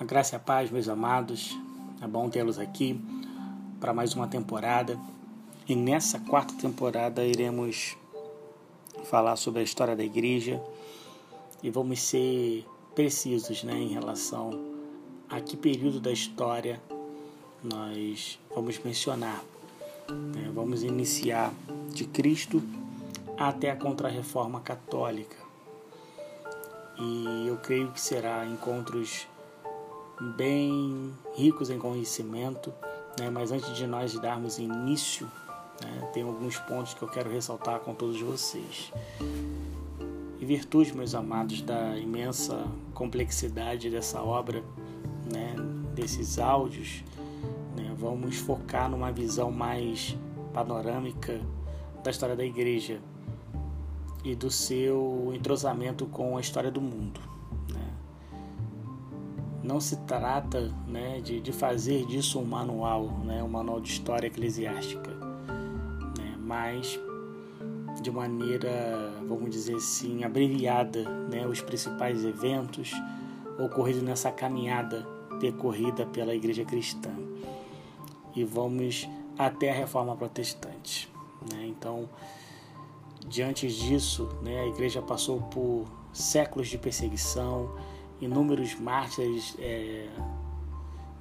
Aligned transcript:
A 0.00 0.04
graça 0.04 0.36
e 0.36 0.36
a 0.36 0.38
paz, 0.38 0.70
meus 0.70 0.88
amados. 0.88 1.58
É 2.00 2.06
bom 2.06 2.30
tê-los 2.30 2.56
aqui 2.56 3.00
para 3.80 3.92
mais 3.92 4.14
uma 4.14 4.28
temporada. 4.28 4.96
E 5.68 5.74
nessa 5.74 6.20
quarta 6.20 6.54
temporada 6.54 7.24
iremos 7.24 7.96
falar 9.06 9.34
sobre 9.34 9.58
a 9.58 9.64
história 9.64 9.96
da 9.96 10.04
igreja 10.04 10.62
e 11.64 11.68
vamos 11.68 12.00
ser 12.00 12.64
precisos 12.94 13.64
né, 13.64 13.74
em 13.74 13.88
relação 13.88 14.52
a 15.28 15.40
que 15.40 15.56
período 15.56 15.98
da 15.98 16.12
história 16.12 16.80
nós 17.60 18.38
vamos 18.54 18.78
mencionar. 18.78 19.42
Né? 20.08 20.48
Vamos 20.54 20.84
iniciar 20.84 21.52
de 21.92 22.04
Cristo 22.04 22.62
até 23.36 23.72
a 23.72 23.76
Contra-Reforma 23.76 24.60
Católica. 24.60 25.36
E 27.00 27.48
eu 27.48 27.56
creio 27.56 27.90
que 27.90 28.00
será 28.00 28.46
encontros 28.46 29.26
bem 30.20 31.12
ricos 31.34 31.70
em 31.70 31.78
conhecimento, 31.78 32.72
né? 33.18 33.30
mas 33.30 33.52
antes 33.52 33.74
de 33.74 33.86
nós 33.86 34.18
darmos 34.18 34.58
início, 34.58 35.30
né, 35.80 36.10
tem 36.12 36.22
alguns 36.22 36.58
pontos 36.58 36.94
que 36.94 37.02
eu 37.02 37.08
quero 37.08 37.30
ressaltar 37.30 37.80
com 37.80 37.94
todos 37.94 38.20
vocês. 38.20 38.92
Em 40.40 40.44
virtude, 40.44 40.96
meus 40.96 41.14
amados, 41.14 41.62
da 41.62 41.96
imensa 41.96 42.66
complexidade 42.94 43.90
dessa 43.90 44.22
obra, 44.22 44.62
né, 45.32 45.54
desses 45.94 46.38
áudios, 46.38 47.04
né, 47.76 47.94
vamos 47.96 48.36
focar 48.36 48.90
numa 48.90 49.12
visão 49.12 49.50
mais 49.50 50.16
panorâmica 50.52 51.40
da 52.02 52.10
história 52.10 52.34
da 52.34 52.44
igreja 52.44 53.00
e 54.24 54.34
do 54.34 54.50
seu 54.50 55.32
entrosamento 55.34 56.06
com 56.06 56.36
a 56.36 56.40
história 56.40 56.70
do 56.70 56.80
mundo 56.80 57.37
não 59.68 59.80
se 59.80 59.96
trata 59.98 60.74
né, 60.86 61.20
de, 61.20 61.40
de 61.40 61.52
fazer 61.52 62.06
disso 62.06 62.40
um 62.40 62.44
manual, 62.44 63.06
né, 63.22 63.42
um 63.42 63.48
manual 63.48 63.78
de 63.82 63.90
história 63.90 64.26
eclesiástica, 64.26 65.10
né, 65.10 66.36
mas 66.38 66.98
de 68.00 68.10
maneira, 68.10 69.12
vamos 69.28 69.50
dizer 69.50 69.74
assim, 69.74 70.24
abreviada, 70.24 71.06
né, 71.30 71.46
os 71.46 71.60
principais 71.60 72.24
eventos 72.24 72.92
ocorridos 73.58 74.02
nessa 74.02 74.32
caminhada 74.32 75.06
percorrida 75.38 76.06
pela 76.06 76.34
Igreja 76.34 76.64
Cristã. 76.64 77.10
E 78.34 78.44
vamos 78.44 79.06
até 79.36 79.70
a 79.70 79.74
Reforma 79.74 80.16
Protestante. 80.16 81.12
Né? 81.52 81.66
Então, 81.66 82.08
diante 83.26 83.68
disso, 83.68 84.28
né, 84.42 84.60
a 84.60 84.66
Igreja 84.66 85.02
passou 85.02 85.42
por 85.42 85.84
séculos 86.12 86.68
de 86.68 86.78
perseguição, 86.78 87.70
inúmeros 88.20 88.74
mártires 88.74 89.56
é, 89.58 90.08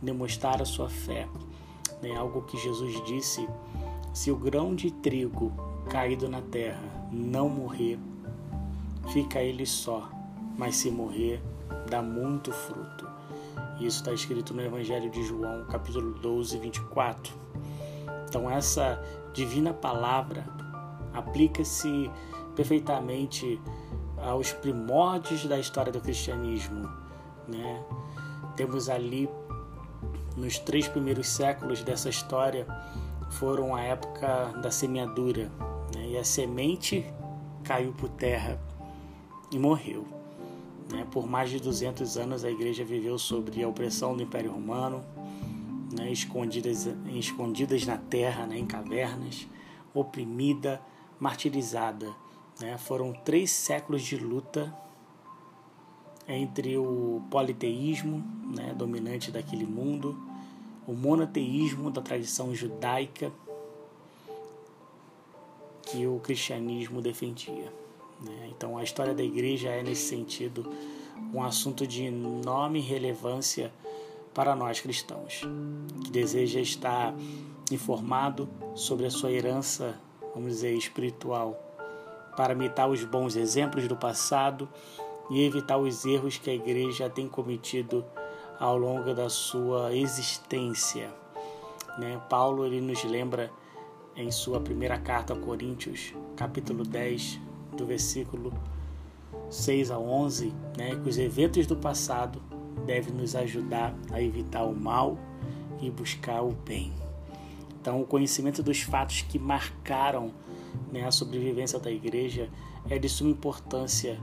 demonstraram 0.01 0.65
sua 0.65 0.89
fé. 0.89 1.27
Né? 2.01 2.15
Algo 2.15 2.41
que 2.43 2.57
Jesus 2.57 3.03
disse: 3.05 3.47
se 4.13 4.31
o 4.31 4.35
grão 4.35 4.75
de 4.75 4.91
trigo 4.91 5.51
caído 5.89 6.27
na 6.27 6.41
terra 6.41 6.83
não 7.11 7.49
morrer, 7.49 7.99
fica 9.11 9.41
ele 9.41 9.65
só, 9.65 10.09
mas 10.57 10.75
se 10.75 10.91
morrer, 10.91 11.41
dá 11.89 12.01
muito 12.01 12.51
fruto. 12.51 13.07
Isso 13.79 13.99
está 13.99 14.11
escrito 14.11 14.53
no 14.53 14.61
Evangelho 14.61 15.09
de 15.09 15.23
João, 15.23 15.65
capítulo 15.65 16.13
12, 16.19 16.57
24. 16.57 17.33
Então, 18.27 18.49
essa 18.49 19.01
divina 19.33 19.71
palavra 19.71 20.43
aplica-se 21.13 22.09
perfeitamente 22.55 23.61
aos 24.17 24.51
primórdios 24.51 25.45
da 25.45 25.59
história 25.59 25.91
do 25.91 26.01
cristianismo. 26.01 26.89
Né? 27.47 27.83
Temos 28.55 28.89
ali, 28.89 29.29
nos 30.35 30.59
três 30.59 30.87
primeiros 30.87 31.27
séculos 31.27 31.83
dessa 31.83 32.09
história, 32.09 32.67
foram 33.30 33.75
a 33.75 33.81
época 33.81 34.53
da 34.61 34.71
semeadura. 34.71 35.52
Né? 35.95 36.09
E 36.09 36.17
a 36.17 36.23
semente 36.23 37.05
caiu 37.64 37.93
por 37.93 38.09
terra 38.09 38.59
e 39.52 39.59
morreu. 39.59 40.05
Né? 40.92 41.05
Por 41.11 41.27
mais 41.27 41.49
de 41.49 41.59
200 41.59 42.17
anos 42.17 42.43
a 42.43 42.52
igreja 42.52 42.83
viveu 42.83 43.17
sob 43.17 43.63
a 43.63 43.67
opressão 43.67 44.15
do 44.15 44.23
Império 44.23 44.52
Romano, 44.52 45.03
né? 45.97 46.11
escondidas, 46.11 46.87
escondidas 47.13 47.86
na 47.86 47.97
terra, 47.97 48.45
né? 48.45 48.58
em 48.58 48.65
cavernas, 48.65 49.47
oprimida, 49.93 50.81
martirizada 51.19 52.08
né? 52.59 52.77
Foram 52.77 53.13
três 53.13 53.51
séculos 53.51 54.03
de 54.03 54.17
luta 54.17 54.73
entre 56.27 56.77
o 56.77 57.21
politeísmo, 57.31 58.23
né, 58.53 58.73
dominante 58.73 59.31
daquele 59.31 59.65
mundo, 59.65 60.17
o 60.85 60.93
monoteísmo 60.93 61.89
da 61.89 62.01
tradição 62.01 62.53
judaica 62.53 63.31
que 65.83 66.05
o 66.05 66.19
cristianismo 66.19 67.01
defendia. 67.01 67.71
Né? 68.21 68.49
Então, 68.49 68.77
a 68.77 68.83
história 68.83 69.13
da 69.13 69.23
igreja 69.23 69.69
é, 69.69 69.81
nesse 69.81 70.09
sentido, 70.09 70.69
um 71.33 71.41
assunto 71.41 71.87
de 71.87 72.03
enorme 72.03 72.81
relevância 72.81 73.71
para 74.33 74.55
nós 74.55 74.81
cristãos, 74.81 75.41
que 76.03 76.11
deseja 76.11 76.59
estar 76.59 77.13
informado 77.71 78.49
sobre 78.75 79.05
a 79.05 79.09
sua 79.09 79.31
herança, 79.31 79.97
vamos 80.33 80.51
dizer, 80.51 80.73
espiritual 80.73 81.67
para 82.37 82.53
imitar 82.53 82.87
os 82.87 83.03
bons 83.03 83.36
exemplos 83.36 83.87
do 83.87 83.95
passado 83.98 84.70
e 85.30 85.43
evitar 85.43 85.77
os 85.77 86.05
erros 86.05 86.37
que 86.37 86.52
a 86.52 86.53
igreja 86.53 87.09
tem 87.09 87.27
cometido 87.27 88.05
ao 88.59 88.77
longo 88.77 89.14
da 89.14 89.27
sua 89.27 89.93
existência. 89.93 91.09
Né? 91.98 92.21
Paulo 92.30 92.64
ele 92.64 92.80
nos 92.80 93.03
lembra 93.03 93.52
em 94.15 94.31
sua 94.31 94.61
primeira 94.61 94.99
carta 94.99 95.33
a 95.33 95.36
Coríntios, 95.36 96.14
capítulo 96.36 96.83
10, 96.83 97.39
do 97.75 97.86
versículo 97.86 98.54
6 99.49 99.92
a 99.92 99.99
11, 99.99 100.54
né, 100.77 100.95
que 100.95 101.09
os 101.09 101.17
eventos 101.17 101.65
do 101.67 101.75
passado 101.75 102.42
devem 102.86 103.14
nos 103.14 103.36
ajudar 103.36 103.93
a 104.11 104.21
evitar 104.21 104.64
o 104.64 104.75
mal 104.75 105.17
e 105.80 105.89
buscar 105.89 106.42
o 106.42 106.52
bem. 106.52 106.93
Então, 107.80 108.02
o 108.02 108.05
conhecimento 108.05 108.64
dos 108.64 108.81
fatos 108.81 109.21
que 109.21 109.37
marcaram 109.37 110.33
né, 110.92 111.05
a 111.05 111.11
sobrevivência 111.11 111.80
da 111.80 111.92
igreja 111.92 112.49
é 112.89 112.98
de 112.98 113.10
suma 113.10 113.30
importância 113.30 114.20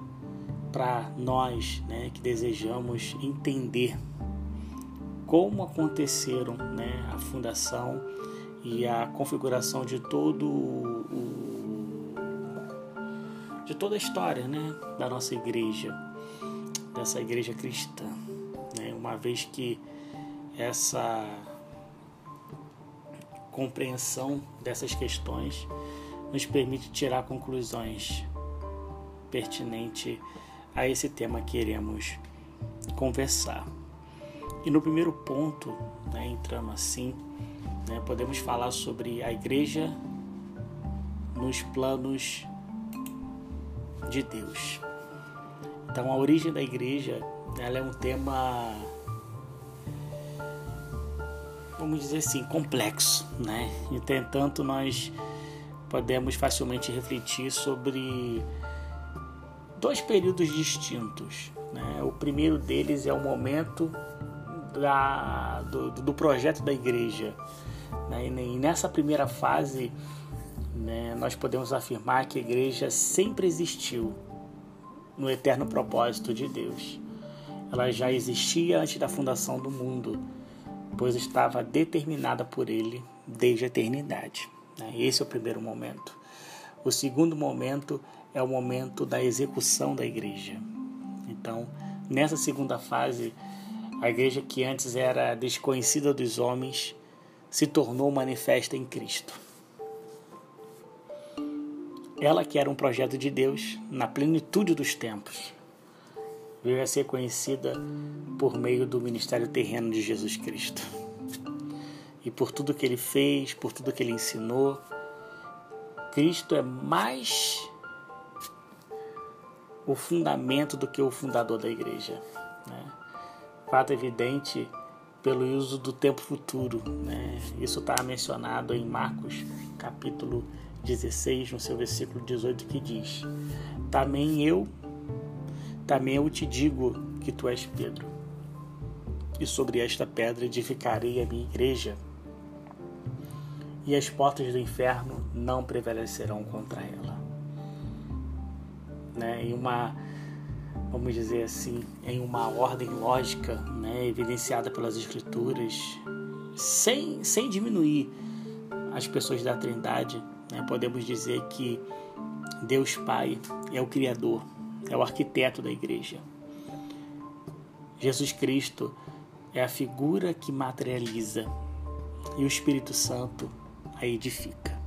para 0.72 1.10
nós 1.16 1.82
né, 1.88 2.10
que 2.12 2.20
desejamos 2.20 3.16
entender 3.22 3.96
como 5.26 5.62
aconteceram 5.62 6.56
né, 6.56 7.08
a 7.12 7.18
fundação 7.18 8.00
e 8.62 8.86
a 8.86 9.06
configuração 9.06 9.84
de 9.84 10.00
todo 10.00 10.46
o, 10.46 11.04
de 13.66 13.74
toda 13.74 13.94
a 13.94 13.98
história 13.98 14.46
né, 14.46 14.74
da 14.98 15.08
nossa 15.08 15.34
igreja, 15.34 15.92
dessa 16.94 17.20
igreja 17.20 17.54
cristã. 17.54 18.04
Né, 18.78 18.92
uma 18.94 19.16
vez 19.16 19.48
que 19.52 19.78
essa 20.58 21.24
compreensão 23.50 24.42
dessas 24.62 24.94
questões 24.94 25.66
nos 26.34 26.44
permite 26.44 26.90
tirar 26.90 27.22
conclusões 27.22 28.24
pertinentes 29.30 30.18
a 30.74 30.88
esse 30.88 31.08
tema 31.08 31.40
que 31.42 31.56
iremos 31.56 32.18
conversar. 32.96 33.64
E 34.64 34.70
no 34.70 34.82
primeiro 34.82 35.12
ponto, 35.12 35.72
né, 36.12 36.26
entrando 36.26 36.72
assim, 36.72 37.14
né, 37.88 38.02
podemos 38.04 38.38
falar 38.38 38.72
sobre 38.72 39.22
a 39.22 39.32
igreja 39.32 39.96
nos 41.36 41.62
planos 41.62 42.44
de 44.10 44.24
Deus. 44.24 44.80
Então, 45.88 46.10
a 46.10 46.16
origem 46.16 46.52
da 46.52 46.60
igreja 46.60 47.20
ela 47.60 47.78
é 47.78 47.82
um 47.82 47.92
tema, 47.92 48.74
vamos 51.78 52.00
dizer 52.00 52.16
assim, 52.16 52.42
complexo, 52.46 53.24
né? 53.38 53.72
Entretanto, 53.92 54.64
nós 54.64 55.12
podemos 55.94 56.34
facilmente 56.34 56.90
refletir 56.90 57.52
sobre 57.52 58.42
dois 59.80 60.00
períodos 60.00 60.52
distintos. 60.52 61.52
Né? 61.72 62.02
O 62.02 62.10
primeiro 62.10 62.58
deles 62.58 63.06
é 63.06 63.12
o 63.12 63.20
momento 63.20 63.92
da, 64.72 65.62
do, 65.62 65.92
do 65.92 66.12
projeto 66.12 66.64
da 66.64 66.72
igreja. 66.72 67.32
Né? 68.10 68.26
E 68.26 68.58
nessa 68.58 68.88
primeira 68.88 69.28
fase, 69.28 69.92
né, 70.74 71.14
nós 71.14 71.36
podemos 71.36 71.72
afirmar 71.72 72.26
que 72.26 72.40
a 72.40 72.42
igreja 72.42 72.90
sempre 72.90 73.46
existiu 73.46 74.12
no 75.16 75.30
eterno 75.30 75.64
propósito 75.64 76.34
de 76.34 76.48
Deus. 76.48 76.98
Ela 77.70 77.92
já 77.92 78.10
existia 78.10 78.80
antes 78.80 78.98
da 78.98 79.08
fundação 79.08 79.60
do 79.60 79.70
mundo, 79.70 80.20
pois 80.98 81.14
estava 81.14 81.62
determinada 81.62 82.44
por 82.44 82.68
Ele 82.68 83.00
desde 83.28 83.62
a 83.62 83.66
eternidade. 83.68 84.52
Né? 84.78 84.92
Esse 84.96 85.22
é 85.22 85.24
o 85.24 85.28
primeiro 85.28 85.60
momento. 85.60 86.16
O 86.84 86.90
segundo 86.90 87.34
momento 87.34 88.00
é 88.32 88.42
o 88.42 88.48
momento 88.48 89.06
da 89.06 89.22
execução 89.22 89.94
da 89.94 90.04
igreja. 90.04 90.60
Então, 91.28 91.68
nessa 92.08 92.36
segunda 92.36 92.78
fase, 92.78 93.32
A 94.04 94.10
igreja 94.10 94.42
que 94.42 94.62
antes 94.62 94.96
era 94.96 95.34
desconhecida 95.34 96.12
dos 96.12 96.38
homens 96.38 96.94
se 97.48 97.66
tornou 97.66 98.10
manifesta 98.10 98.76
em 98.76 98.84
Cristo. 98.84 99.32
Ela 102.20 102.44
que 102.44 102.58
era 102.58 102.68
um 102.68 102.74
projeto 102.74 103.16
de 103.16 103.30
Deus 103.30 103.78
na 103.90 104.06
plenitude 104.06 104.74
dos 104.74 104.94
tempos, 104.94 105.54
veio 106.62 106.82
a 106.82 106.86
ser 106.86 107.04
conhecida 107.04 107.72
por 108.38 108.58
meio 108.58 108.86
do 108.86 109.00
ministério 109.00 109.48
terreno 109.48 109.90
de 109.90 110.02
Jesus 110.02 110.36
Cristo. 110.36 110.82
E 112.24 112.30
por 112.30 112.50
tudo 112.50 112.72
que 112.72 112.86
ele 112.86 112.96
fez, 112.96 113.52
por 113.52 113.72
tudo 113.72 113.92
que 113.92 114.02
ele 114.02 114.12
ensinou, 114.12 114.80
Cristo 116.12 116.54
é 116.54 116.62
mais 116.62 117.68
o 119.86 119.94
fundamento 119.94 120.76
do 120.76 120.88
que 120.88 121.02
o 121.02 121.10
fundador 121.10 121.58
da 121.58 121.68
igreja. 121.68 122.22
Né? 122.66 122.92
Fato 123.70 123.92
evidente 123.92 124.66
pelo 125.22 125.44
uso 125.56 125.76
do 125.76 125.92
tempo 125.92 126.20
futuro. 126.20 126.82
Né? 126.88 127.38
Isso 127.58 127.80
está 127.80 128.02
mencionado 128.02 128.72
em 128.72 128.84
Marcos 128.84 129.44
capítulo 129.76 130.44
16, 130.84 131.52
no 131.52 131.60
seu 131.60 131.76
versículo 131.76 132.24
18, 132.24 132.64
que 132.66 132.80
diz: 132.80 133.22
Também 133.90 134.46
eu, 134.46 134.66
também 135.86 136.16
eu 136.16 136.30
te 136.30 136.46
digo 136.46 136.94
que 137.20 137.32
tu 137.32 137.48
és 137.48 137.66
Pedro, 137.66 138.06
e 139.40 139.46
sobre 139.46 139.80
esta 139.80 140.06
pedra 140.06 140.44
edificarei 140.44 141.22
a 141.22 141.26
minha 141.26 141.44
igreja 141.44 141.96
e 143.86 143.94
as 143.94 144.08
portas 144.08 144.52
do 144.52 144.58
inferno 144.58 145.24
não 145.34 145.62
prevalecerão 145.62 146.42
contra 146.44 146.80
ela. 146.80 147.18
Né? 149.14 149.44
Em 149.44 149.52
uma, 149.52 149.94
vamos 150.90 151.14
dizer 151.14 151.42
assim, 151.42 151.84
em 152.04 152.18
uma 152.20 152.48
ordem 152.48 152.88
lógica, 152.88 153.56
né? 153.56 154.06
evidenciada 154.06 154.70
pelas 154.70 154.96
escrituras, 154.96 155.98
sem, 156.56 157.22
sem 157.22 157.50
diminuir 157.50 158.10
as 158.94 159.06
pessoas 159.06 159.42
da 159.42 159.56
Trindade, 159.56 160.22
né? 160.50 160.64
podemos 160.66 161.04
dizer 161.04 161.42
que 161.48 161.78
Deus 162.62 162.96
Pai 162.96 163.38
é 163.72 163.80
o 163.80 163.86
Criador, 163.86 164.42
é 164.88 164.96
o 164.96 165.02
arquiteto 165.02 165.60
da 165.60 165.70
igreja. 165.70 166.18
Jesus 167.98 168.32
Cristo 168.32 168.94
é 169.52 169.62
a 169.62 169.68
figura 169.68 170.32
que 170.32 170.50
materializa 170.50 171.46
e 172.36 172.44
o 172.44 172.46
Espírito 172.46 172.92
Santo 172.92 173.48
a 174.00 174.06
edifica. 174.06 174.78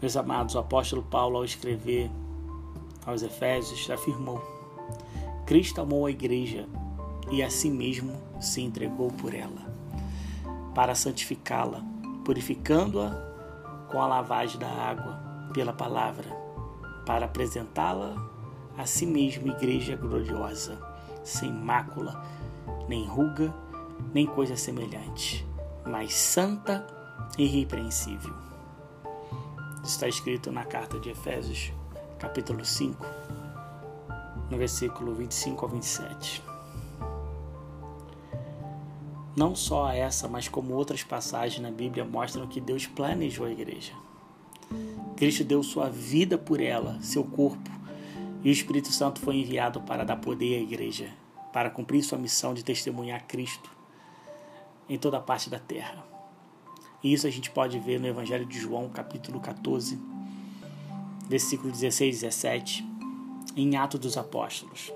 Meus 0.00 0.16
amados, 0.16 0.54
o 0.54 0.58
apóstolo 0.58 1.02
Paulo, 1.02 1.38
ao 1.38 1.44
escrever 1.44 2.10
aos 3.04 3.22
Efésios, 3.22 3.90
afirmou: 3.90 4.40
Cristo 5.44 5.80
amou 5.80 6.06
a 6.06 6.10
igreja 6.10 6.68
e 7.30 7.42
a 7.42 7.50
si 7.50 7.70
mesmo 7.70 8.14
se 8.40 8.60
entregou 8.60 9.10
por 9.10 9.34
ela, 9.34 9.74
para 10.74 10.94
santificá-la, 10.94 11.82
purificando-a 12.24 13.10
com 13.90 14.00
a 14.00 14.06
lavagem 14.06 14.58
da 14.58 14.68
água 14.68 15.18
pela 15.52 15.72
palavra, 15.72 16.30
para 17.04 17.26
apresentá-la 17.26 18.16
a 18.76 18.86
si 18.86 19.04
mesmo 19.04 19.48
igreja 19.48 19.96
gloriosa, 19.96 20.78
sem 21.24 21.50
mácula, 21.50 22.24
nem 22.88 23.04
ruga, 23.04 23.52
nem 24.14 24.26
coisa 24.26 24.56
semelhante, 24.56 25.44
mas 25.86 26.14
santa 26.14 26.86
e 27.36 27.44
irrepreensível. 27.44 28.34
Está 29.84 30.08
escrito 30.08 30.50
na 30.50 30.64
carta 30.64 30.98
de 30.98 31.10
Efésios, 31.10 31.72
capítulo 32.18 32.64
5, 32.64 33.06
no 34.50 34.56
versículo 34.56 35.14
25 35.14 35.64
ao 35.64 35.70
27. 35.70 36.42
Não 39.36 39.54
só 39.54 39.90
essa, 39.90 40.26
mas 40.26 40.48
como 40.48 40.74
outras 40.74 41.04
passagens 41.04 41.62
na 41.62 41.70
Bíblia 41.70 42.04
mostram 42.04 42.46
que 42.46 42.60
Deus 42.60 42.86
planejou 42.86 43.46
a 43.46 43.50
igreja. 43.50 43.92
Cristo 45.16 45.44
deu 45.44 45.62
sua 45.62 45.88
vida 45.88 46.36
por 46.36 46.60
ela, 46.60 46.98
seu 47.00 47.24
corpo, 47.24 47.70
e 48.42 48.48
o 48.48 48.52
Espírito 48.52 48.92
Santo 48.92 49.20
foi 49.20 49.36
enviado 49.36 49.80
para 49.80 50.04
dar 50.04 50.16
poder 50.16 50.56
à 50.56 50.60
igreja, 50.60 51.08
para 51.52 51.70
cumprir 51.70 52.02
sua 52.02 52.18
missão 52.18 52.52
de 52.52 52.64
testemunhar 52.64 53.26
Cristo 53.26 53.77
em 54.88 54.98
toda 54.98 55.20
parte 55.20 55.50
da 55.50 55.58
terra. 55.58 56.04
E 57.02 57.12
isso 57.12 57.26
a 57.26 57.30
gente 57.30 57.50
pode 57.50 57.78
ver 57.78 58.00
no 58.00 58.06
Evangelho 58.06 58.44
de 58.44 58.58
João, 58.58 58.88
capítulo 58.88 59.38
14, 59.40 60.00
versículo 61.28 61.70
16 61.70 62.16
e 62.16 62.20
17, 62.20 62.88
em 63.56 63.76
Atos 63.76 64.00
dos 64.00 64.16
Apóstolos, 64.16 64.92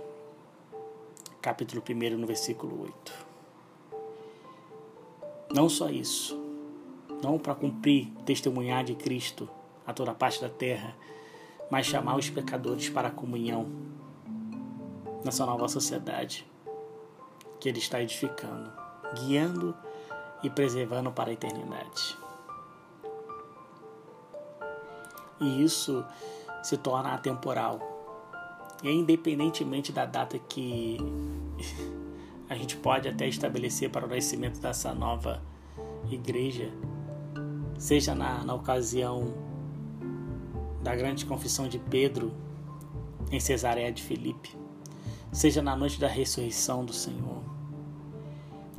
capítulo 1.40 1.82
1, 1.88 2.18
no 2.18 2.26
versículo 2.26 2.82
8. 2.82 3.26
Não 5.54 5.68
só 5.68 5.90
isso, 5.90 6.36
não 7.22 7.38
para 7.38 7.54
cumprir, 7.54 8.10
testemunhar 8.24 8.82
de 8.82 8.94
Cristo 8.94 9.48
a 9.86 9.92
toda 9.92 10.14
parte 10.14 10.40
da 10.40 10.48
terra, 10.48 10.96
mas 11.70 11.86
chamar 11.86 12.16
os 12.16 12.28
pecadores 12.30 12.88
para 12.88 13.08
a 13.08 13.12
comunhão 13.12 13.66
nessa 15.24 15.46
nova 15.46 15.68
sociedade 15.68 16.46
que 17.60 17.68
Ele 17.68 17.78
está 17.78 18.02
edificando 18.02 18.81
guiando 19.14 19.74
e 20.42 20.50
preservando 20.50 21.10
para 21.12 21.30
a 21.30 21.32
eternidade. 21.32 22.16
E 25.40 25.62
isso 25.62 26.04
se 26.62 26.76
torna 26.76 27.14
atemporal. 27.14 27.80
E 28.82 28.90
independentemente 28.90 29.92
da 29.92 30.06
data 30.06 30.38
que 30.38 30.98
a 32.48 32.54
gente 32.54 32.76
pode 32.76 33.08
até 33.08 33.28
estabelecer 33.28 33.90
para 33.90 34.06
o 34.06 34.08
nascimento 34.08 34.60
dessa 34.60 34.94
nova 34.94 35.42
igreja, 36.10 36.70
seja 37.78 38.14
na, 38.14 38.44
na 38.44 38.54
ocasião 38.54 39.34
da 40.82 40.94
grande 40.94 41.24
confissão 41.24 41.68
de 41.68 41.78
Pedro 41.78 42.32
em 43.30 43.40
Cesareia 43.40 43.92
de 43.92 44.02
Filipe, 44.02 44.56
seja 45.32 45.62
na 45.62 45.74
noite 45.76 45.98
da 45.98 46.08
ressurreição 46.08 46.84
do 46.84 46.92
Senhor, 46.92 47.42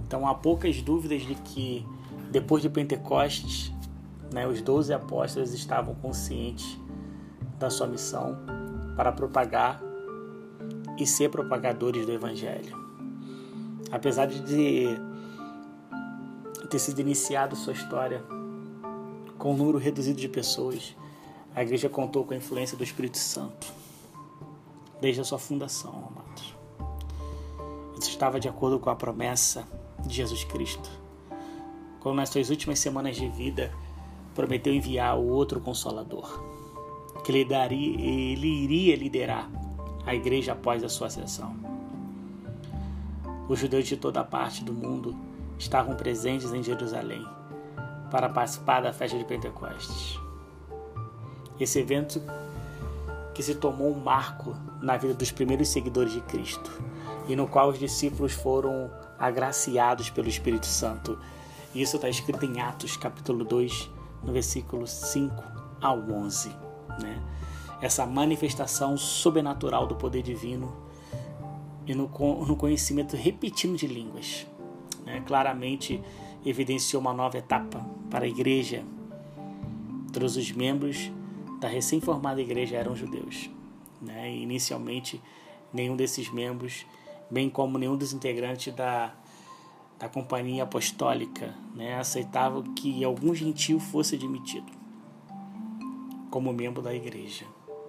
então 0.05 0.27
há 0.27 0.35
poucas 0.35 0.81
dúvidas 0.81 1.21
de 1.21 1.35
que 1.35 1.85
depois 2.31 2.61
de 2.61 2.69
Pentecostes, 2.69 3.71
né, 4.31 4.47
os 4.47 4.61
doze 4.61 4.93
apóstolos 4.93 5.53
estavam 5.53 5.93
conscientes 5.95 6.77
da 7.59 7.69
sua 7.69 7.87
missão 7.87 8.37
para 8.95 9.11
propagar 9.11 9.81
e 10.97 11.05
ser 11.05 11.29
propagadores 11.29 12.05
do 12.05 12.11
Evangelho. 12.11 12.75
Apesar 13.91 14.25
de 14.25 14.97
ter 16.69 16.79
sido 16.79 16.99
iniciado 16.99 17.55
sua 17.55 17.73
história 17.73 18.23
com 19.37 19.53
um 19.53 19.57
número 19.57 19.77
reduzido 19.77 20.19
de 20.19 20.27
pessoas, 20.27 20.95
a 21.55 21.61
igreja 21.61 21.87
contou 21.87 22.25
com 22.25 22.33
a 22.33 22.37
influência 22.37 22.75
do 22.75 22.83
Espírito 22.83 23.17
Santo 23.17 23.71
desde 24.99 25.21
a 25.21 25.23
sua 25.23 25.37
fundação, 25.37 26.11
amados. 26.11 26.55
Isso 27.99 28.09
estava 28.09 28.39
de 28.39 28.47
acordo 28.47 28.79
com 28.79 28.89
a 28.89 28.95
promessa 28.95 29.67
de 30.05 30.15
Jesus 30.15 30.43
Cristo. 30.43 30.89
Quando 31.99 32.17
nas 32.17 32.29
suas 32.29 32.49
últimas 32.49 32.79
semanas 32.79 33.15
de 33.15 33.27
vida 33.29 33.71
prometeu 34.35 34.73
enviar 34.73 35.17
o 35.17 35.27
outro 35.27 35.61
consolador, 35.61 36.43
que 37.23 37.31
ele, 37.31 37.45
daria, 37.45 38.01
ele 38.01 38.47
iria 38.47 38.95
liderar 38.95 39.49
a 40.05 40.13
igreja 40.13 40.53
após 40.53 40.83
a 40.83 40.89
sua 40.89 41.07
ascensão. 41.07 41.55
Os 43.47 43.59
judeus 43.59 43.87
de 43.87 43.97
toda 43.97 44.23
parte 44.23 44.63
do 44.63 44.73
mundo 44.73 45.15
estavam 45.57 45.95
presentes 45.95 46.51
em 46.53 46.63
Jerusalém 46.63 47.25
para 48.11 48.29
participar 48.29 48.81
da 48.81 48.93
festa 48.93 49.17
de 49.17 49.23
Pentecostes. 49.23 50.19
Esse 51.59 51.79
evento 51.79 52.21
que 53.33 53.41
se 53.41 53.55
tomou 53.55 53.91
um 53.91 53.99
marco 53.99 54.55
na 54.81 54.97
vida 54.97 55.13
dos 55.13 55.31
primeiros 55.31 55.69
seguidores 55.69 56.13
de 56.13 56.21
Cristo 56.21 56.71
e 57.27 57.35
no 57.35 57.47
qual 57.47 57.69
os 57.69 57.79
discípulos 57.79 58.33
foram 58.33 58.91
agraciados 59.17 60.09
pelo 60.09 60.27
Espírito 60.27 60.65
Santo. 60.65 61.17
Isso 61.73 61.95
está 61.95 62.09
escrito 62.09 62.45
em 62.45 62.61
Atos, 62.61 62.97
capítulo 62.97 63.43
2, 63.43 63.89
no 64.23 64.31
versículo 64.31 64.85
5 64.85 65.43
ao 65.81 65.99
11. 65.99 66.49
Né? 67.01 67.21
Essa 67.81 68.05
manifestação 68.05 68.95
sobrenatural 68.97 69.87
do 69.87 69.95
poder 69.95 70.21
divino 70.21 70.73
e 71.85 71.93
no, 71.93 72.07
conhecimento 72.07 73.15
repetindo 73.15 73.75
de 73.75 73.87
línguas. 73.87 74.47
Né? 75.05 75.21
Claramente 75.25 76.01
evidenciou 76.45 77.01
uma 77.01 77.13
nova 77.13 77.37
etapa 77.37 77.85
para 78.09 78.25
a 78.25 78.27
igreja. 78.27 78.83
Todos 80.11 80.37
os 80.37 80.51
membros 80.51 81.11
da 81.59 81.67
recém-formada 81.67 82.41
igreja 82.41 82.77
eram 82.77 82.95
judeus. 82.95 83.49
Né? 84.01 84.31
E 84.31 84.43
inicialmente, 84.43 85.21
nenhum 85.73 85.95
desses 85.95 86.31
membros 86.31 86.85
bem 87.29 87.49
como 87.49 87.77
nenhum 87.77 87.97
dos 87.97 88.13
integrantes 88.13 88.73
da, 88.73 89.13
da 89.99 90.09
companhia 90.09 90.63
apostólica 90.63 91.53
né, 91.75 91.95
aceitava 91.97 92.63
que 92.75 93.03
algum 93.03 93.33
gentil 93.33 93.79
fosse 93.79 94.15
admitido 94.15 94.71
como 96.29 96.51
membro 96.51 96.81
da 96.81 96.93
igreja. 96.93 97.45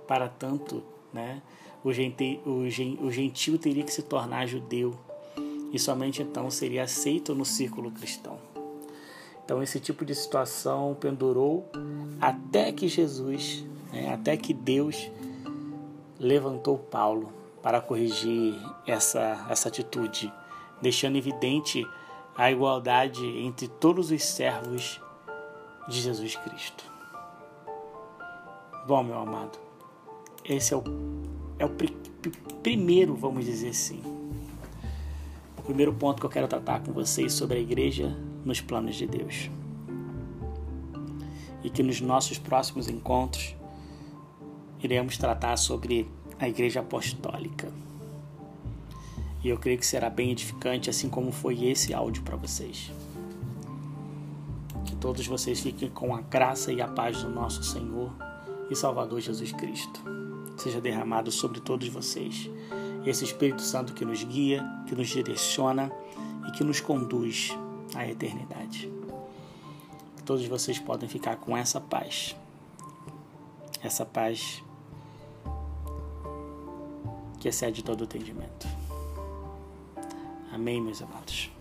Para 0.07 0.29
tanto, 0.29 0.83
né? 1.15 1.41
O, 1.83 1.93
gente, 1.95 2.41
o, 2.45 2.61
o 3.07 3.11
gentil 3.11 3.59
teria 3.59 3.83
que 3.83 3.93
se 3.93 4.03
tornar 4.03 4.47
judeu 4.47 4.95
e 5.73 5.79
somente 5.79 6.21
então 6.21 6.51
seria 6.51 6.85
aceito 6.85 7.35
no 7.35 7.45
círculo 7.45 7.91
cristão. 7.91 8.39
Então 9.43 9.63
esse 9.63 9.81
tipo 9.81 10.05
de 10.05 10.15
situação 10.15 10.95
pendurou 10.99 11.67
até 12.21 12.71
que 12.71 12.87
Jesus, 12.87 13.65
né, 13.91 14.13
até 14.13 14.37
que 14.37 14.53
Deus 14.53 15.11
levantou 16.19 16.79
Paulo 16.79 17.33
para 17.65 17.81
corrigir 17.81 18.61
essa, 18.87 19.47
essa 19.49 19.69
atitude, 19.69 20.31
deixando 20.83 21.17
evidente 21.17 21.83
a 22.37 22.51
igualdade 22.51 23.25
entre 23.25 23.69
todos 23.69 24.11
os 24.11 24.23
servos 24.23 25.01
de 25.89 25.99
Jesus 25.99 26.37
Cristo. 26.37 26.85
Bom, 28.87 29.03
meu 29.03 29.19
amado, 29.19 29.59
esse 30.45 30.75
é 30.75 30.77
o, 30.77 30.85
é 31.59 31.65
o 31.65 31.71
pr 31.71 31.91
primeiro, 32.63 33.15
vamos 33.15 33.47
dizer 33.47 33.71
assim, 33.71 34.03
o 35.57 35.63
primeiro 35.63 35.95
ponto 35.95 36.21
que 36.21 36.27
eu 36.27 36.31
quero 36.31 36.49
tratar 36.49 36.81
com 36.81 36.93
vocês 36.93 37.33
sobre 37.33 37.57
a 37.57 37.61
igreja 37.61 38.15
nos 38.45 38.61
planos 38.61 38.95
de 38.95 39.07
Deus. 39.07 39.51
E 41.63 41.71
que 41.71 41.83
nos 41.83 41.99
nossos 42.03 42.37
próximos 42.37 42.89
encontros 42.89 43.57
iremos 44.83 45.17
tratar 45.17 45.57
sobre 45.57 46.07
a 46.39 46.49
igreja 46.49 46.81
apostólica. 46.81 47.73
E 49.43 49.49
eu 49.49 49.59
creio 49.59 49.79
que 49.79 49.87
será 49.87 50.09
bem 50.09 50.31
edificante, 50.31 50.89
assim 50.89 51.09
como 51.09 51.31
foi 51.31 51.67
esse 51.67 51.93
áudio 51.93 52.23
para 52.23 52.37
vocês. 52.37 52.91
Que 54.87 54.97
todos 54.97 55.27
vocês 55.27 55.61
fiquem 55.61 55.91
com 55.91 56.15
a 56.15 56.23
graça 56.23 56.73
e 56.73 56.81
a 56.81 56.89
paz 56.89 57.23
do 57.23 57.29
nosso 57.29 57.63
Senhor 57.63 58.11
e 58.71 58.75
Salvador 58.75 59.21
Jesus 59.21 59.53
Cristo. 59.53 60.03
Seja 60.57 60.81
derramado 60.81 61.31
sobre 61.31 61.61
todos 61.61 61.89
vocês. 61.89 62.49
Esse 63.05 63.25
Espírito 63.25 63.61
Santo 63.61 63.93
que 63.93 64.05
nos 64.05 64.25
guia, 64.25 64.65
que 64.87 64.95
nos 64.95 65.09
direciona 65.09 65.93
e 66.49 66.53
que 66.53 66.65
nos 66.65 66.81
conduz 66.81 67.57
à 67.95 68.09
eternidade. 68.09 68.91
Todos 70.25 70.47
vocês 70.47 70.79
podem 70.79 71.07
ficar 71.07 71.37
com 71.37 71.55
essa 71.55 71.79
paz. 71.79 72.35
Essa 73.83 74.07
paz 74.07 74.63
que 77.45 77.51
excede 77.51 77.85
todo 77.85 78.01
o 78.01 78.05
entendimento. 78.05 78.67
Amém, 80.51 80.81
meus 80.81 81.03
amados. 81.03 81.54